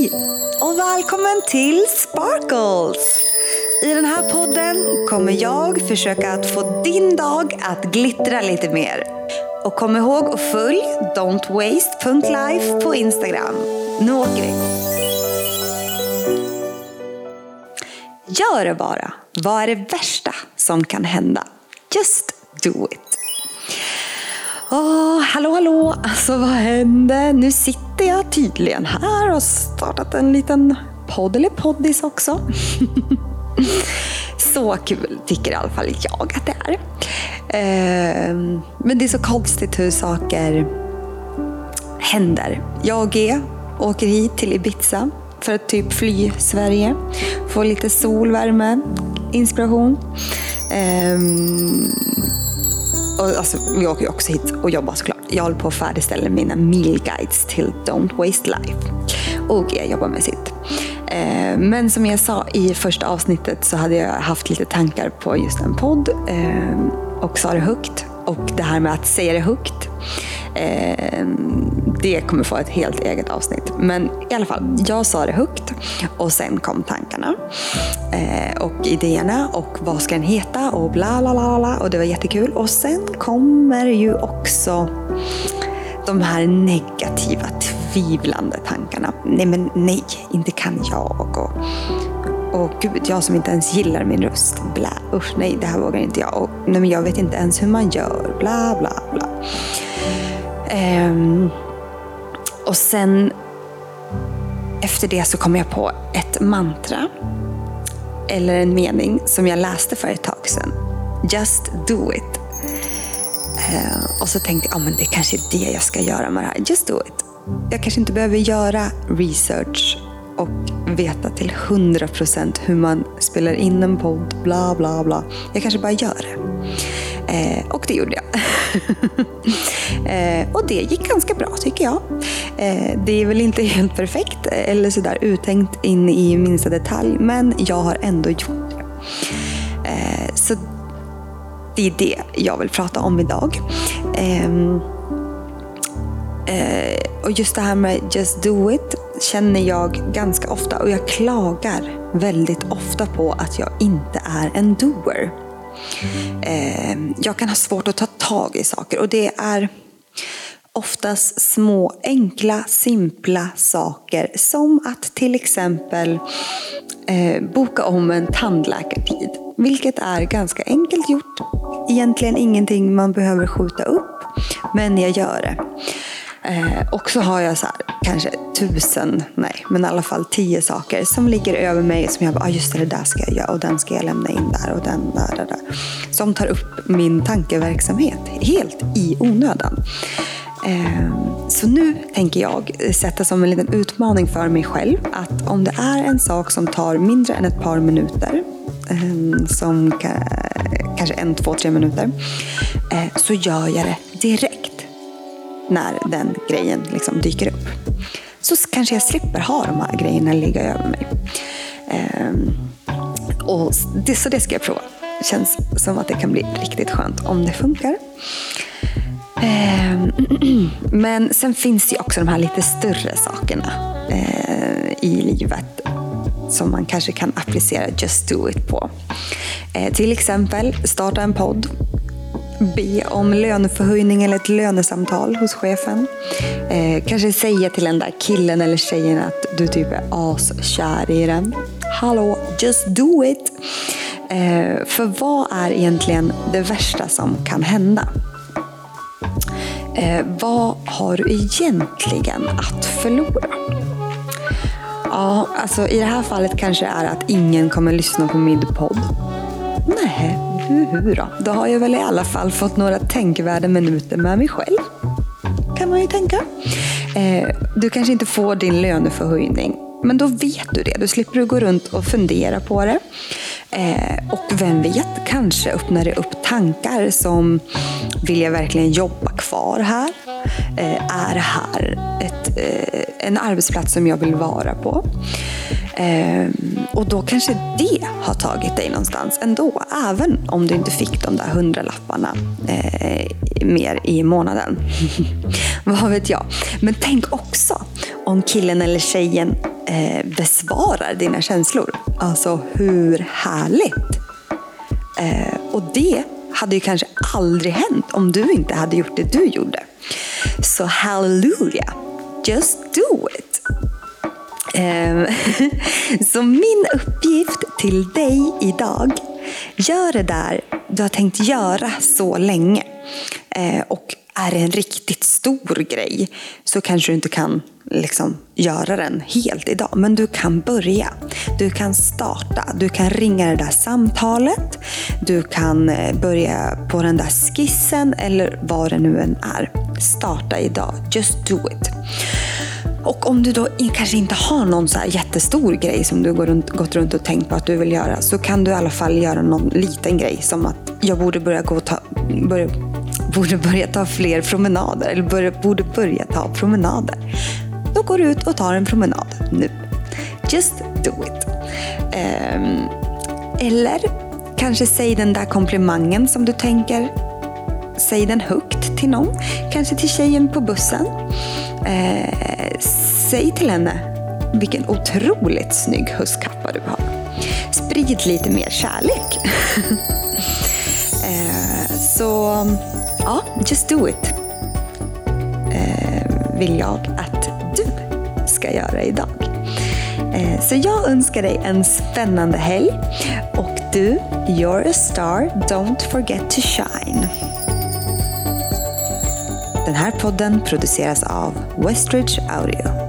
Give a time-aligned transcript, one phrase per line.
[0.00, 0.10] Hej
[0.60, 3.22] och välkommen till Sparkles!
[3.82, 9.04] I den här podden kommer jag försöka att få din dag att glittra lite mer.
[9.64, 10.82] Och kom ihåg att följ
[11.16, 13.54] don'twaste.life på Instagram.
[14.00, 14.52] Nu åker vi!
[18.26, 19.12] Gör det bara.
[19.42, 21.46] Vad är det värsta som kan hända?
[21.94, 23.19] Just do it.
[24.72, 25.94] Åh, hallå, hallå!
[26.02, 27.32] Alltså vad hände?
[27.32, 30.74] Nu sitter jag tydligen här och har startat en liten
[31.06, 32.40] podd, eller poddis också.
[34.54, 36.72] så kul tycker i alla fall jag att det är.
[37.48, 38.34] Eh,
[38.78, 40.66] men det är så konstigt hur saker
[41.98, 42.64] händer.
[42.82, 43.40] Jag och G
[43.78, 46.94] åker hit till Ibiza för att typ fly Sverige.
[47.48, 48.80] Få lite solvärme,
[49.32, 49.98] inspiration.
[50.70, 51.18] Eh,
[53.20, 55.18] och alltså, vi åker ju också hit och jobbar såklart.
[55.28, 58.92] Jag håller på att färdigställa mina mealguides till Don't Waste Life.
[59.48, 60.52] Och jag jobbar med sitt.
[61.06, 65.36] Eh, men som jag sa i första avsnittet så hade jag haft lite tankar på
[65.36, 66.80] just en podd eh,
[67.20, 68.06] och sa det högt.
[68.26, 69.88] Och det här med att säga det högt,
[70.54, 71.26] eh,
[72.02, 73.72] det kommer få ett helt eget avsnitt.
[73.78, 75.72] Men i alla fall, jag sa det högt
[76.16, 77.34] och sen kom tankarna
[78.12, 81.98] eh, och idéerna och vad ska den heta och bla bla bla bla och det
[81.98, 82.52] var jättekul.
[82.52, 84.88] Och sen kommer ju också
[86.06, 87.46] de här negativa
[87.92, 89.12] tvivlande tankarna.
[89.24, 91.20] Nej men nej, inte kan jag.
[91.20, 91.50] Och,
[92.52, 94.62] och gud, jag som inte ens gillar min röst.
[94.74, 96.42] Blä, usch nej, det här vågar inte jag.
[96.42, 98.36] Och, nej men jag vet inte ens hur man gör.
[98.38, 99.28] Bla bla bla.
[101.06, 101.50] Um,
[102.66, 103.32] och sen
[104.82, 107.08] efter det så kom jag på ett mantra.
[108.28, 110.72] Eller en mening som jag läste för ett tag sedan.
[111.30, 112.40] Just do it.
[113.72, 116.42] Uh, och så tänkte jag, ah, men det kanske är det jag ska göra med
[116.44, 116.62] det här.
[116.66, 117.24] Just do it
[117.70, 119.98] jag kanske inte behöver göra research
[120.40, 120.48] och
[120.86, 125.24] veta till 100% hur man spelar in en podd, bla bla bla.
[125.52, 126.50] Jag kanske bara gör det.
[127.32, 128.24] Eh, och det gjorde jag.
[130.40, 132.02] eh, och det gick ganska bra tycker jag.
[132.56, 137.54] Eh, det är väl inte helt perfekt eller sådär uttänkt in i minsta detalj, men
[137.58, 138.84] jag har ändå gjort det.
[139.90, 140.54] Eh, så
[141.76, 143.60] det är det jag vill prata om idag.
[144.14, 144.80] Ehm,
[146.46, 151.08] eh, och just det här med just do it känner jag ganska ofta och jag
[151.08, 155.30] klagar väldigt ofta på att jag inte är en doer.
[156.42, 159.68] Ehm, jag kan ha svårt att ta tag i saker och det är
[160.72, 166.18] oftast små, enkla, simpla saker som att till exempel
[167.06, 169.30] eh, boka om en tandläkartid.
[169.56, 171.40] Vilket är ganska enkelt gjort.
[171.88, 174.22] Egentligen ingenting man behöver skjuta upp,
[174.74, 175.56] men jag gör det.
[176.42, 180.62] Eh, och så har jag så här, kanske tusen, nej, men i alla fall tio
[180.62, 183.32] saker som ligger över mig som jag bara, ah, just det, det där ska jag
[183.36, 185.76] göra och den ska jag lämna in där och den där, där, där.
[186.10, 189.84] Som tar upp min tankeverksamhet helt i onödan.
[190.66, 191.12] Ehm,
[191.48, 195.74] så nu tänker jag sätta som en liten utmaning för mig själv att om det
[195.78, 198.42] är en sak som tar mindre än ett par minuter,
[198.90, 199.92] ehm, som
[200.98, 202.10] kanske en, två, tre minuter,
[202.92, 204.69] eh, så gör jag det direkt
[205.70, 207.68] när den grejen liksom dyker upp.
[208.40, 211.06] Så kanske jag slipper ha de här grejerna ligga över mig.
[212.20, 212.52] Um,
[213.48, 213.72] och
[214.06, 214.80] det, så det ska jag prova.
[215.30, 217.96] Känns som att det kan bli riktigt skönt om det funkar.
[219.42, 220.12] Ehm,
[220.92, 223.72] men sen finns det ju också de här lite större sakerna
[224.10, 225.80] eh, i livet
[226.50, 228.90] som man kanske kan applicera Just Do It på.
[229.74, 231.66] Eh, till exempel starta en podd
[232.60, 236.06] be om löneförhöjning eller ett lönesamtal hos chefen.
[236.70, 241.26] Eh, kanske säga till den där killen eller tjejen att du typ är askär i
[241.26, 241.54] den.
[242.00, 243.52] Hallå, just do it!
[244.30, 248.08] Eh, för vad är egentligen det värsta som kan hända?
[249.96, 253.48] Eh, vad har du egentligen att förlora?
[255.04, 258.60] Ja, alltså i det här fallet kanske det är att ingen kommer lyssna på min
[258.60, 258.98] podd.
[259.86, 261.28] Nej, hur då?
[261.40, 264.78] Då har jag väl i alla fall fått några tänkvärda minuter med mig själv.
[265.76, 266.40] Kan man ju tänka.
[267.16, 269.76] Eh, du kanske inte får din löneförhöjning.
[270.04, 270.96] Men då vet du det.
[271.00, 272.98] Då slipper du gå runt och fundera på det.
[273.70, 277.60] Eh, och vem vet, kanske öppnar det upp tankar som
[278.22, 280.12] vill jag verkligen jobba kvar här?
[280.76, 285.04] Eh, är det här ett, eh, en arbetsplats som jag vill vara på?
[286.02, 289.82] Ehm, och då kanske det har tagit dig någonstans ändå.
[290.08, 292.34] Även om du inte fick de där hundralapparna
[292.68, 293.26] eh,
[293.64, 294.78] mer i månaden.
[295.84, 296.46] Vad vet jag.
[296.80, 297.82] Men tänk också
[298.24, 299.56] om killen eller tjejen
[299.86, 301.90] eh, besvarar dina känslor.
[302.18, 304.18] Alltså hur härligt!
[305.18, 309.44] Eh, och det hade ju kanske aldrig hänt om du inte hade gjort det du
[309.44, 309.82] gjorde.
[310.62, 311.92] Så halleluja!
[312.46, 313.39] Just do it!
[314.80, 315.26] Ehm,
[316.32, 319.12] så min uppgift till dig idag,
[319.76, 322.82] gör det där du har tänkt göra så länge.
[323.50, 326.28] Eh, och är det en riktigt stor grej
[326.64, 329.88] så kanske du inte kan liksom göra den helt idag.
[329.96, 331.12] Men du kan börja.
[331.58, 332.72] Du kan starta.
[332.74, 334.78] Du kan ringa det där samtalet.
[335.26, 339.70] Du kan eh, börja på den där skissen eller vad det nu än är.
[340.00, 340.94] Starta idag.
[341.12, 341.90] Just do it.
[343.04, 346.70] Och om du då kanske inte har någon så jättestor grej som du går runt,
[346.70, 349.22] gått runt och tänkt på att du vill göra så kan du i alla fall
[349.22, 352.00] göra någon liten grej som att jag borde börja gå ta,
[352.48, 352.68] börja,
[353.34, 357.16] borde börja ta fler promenader eller börja, borde börja ta promenader.
[357.94, 359.68] Då går du ut och tar en promenad nu.
[360.50, 361.46] Just do it.
[362.54, 362.88] Um,
[363.60, 364.00] eller
[364.56, 367.08] kanske säg den där komplimangen som du tänker.
[367.98, 369.28] Säg den högt till någon.
[369.72, 371.06] Kanske till tjejen på bussen.
[371.86, 372.78] Eh,
[373.30, 374.00] säg till henne
[374.54, 376.98] vilken otroligt snygg höstkappa du har.
[377.70, 379.38] Sprid lite mer kärlek.
[381.24, 382.66] eh, så
[383.18, 384.34] ja, just do it.
[385.72, 387.86] Eh, vill jag att du
[388.46, 389.28] ska göra idag.
[390.34, 392.90] Eh, så jag önskar dig en spännande helg.
[393.56, 394.18] Och du,
[394.48, 397.28] you're a star, don't forget to shine.
[399.90, 402.99] Den här podden produceras av Westridge Audio.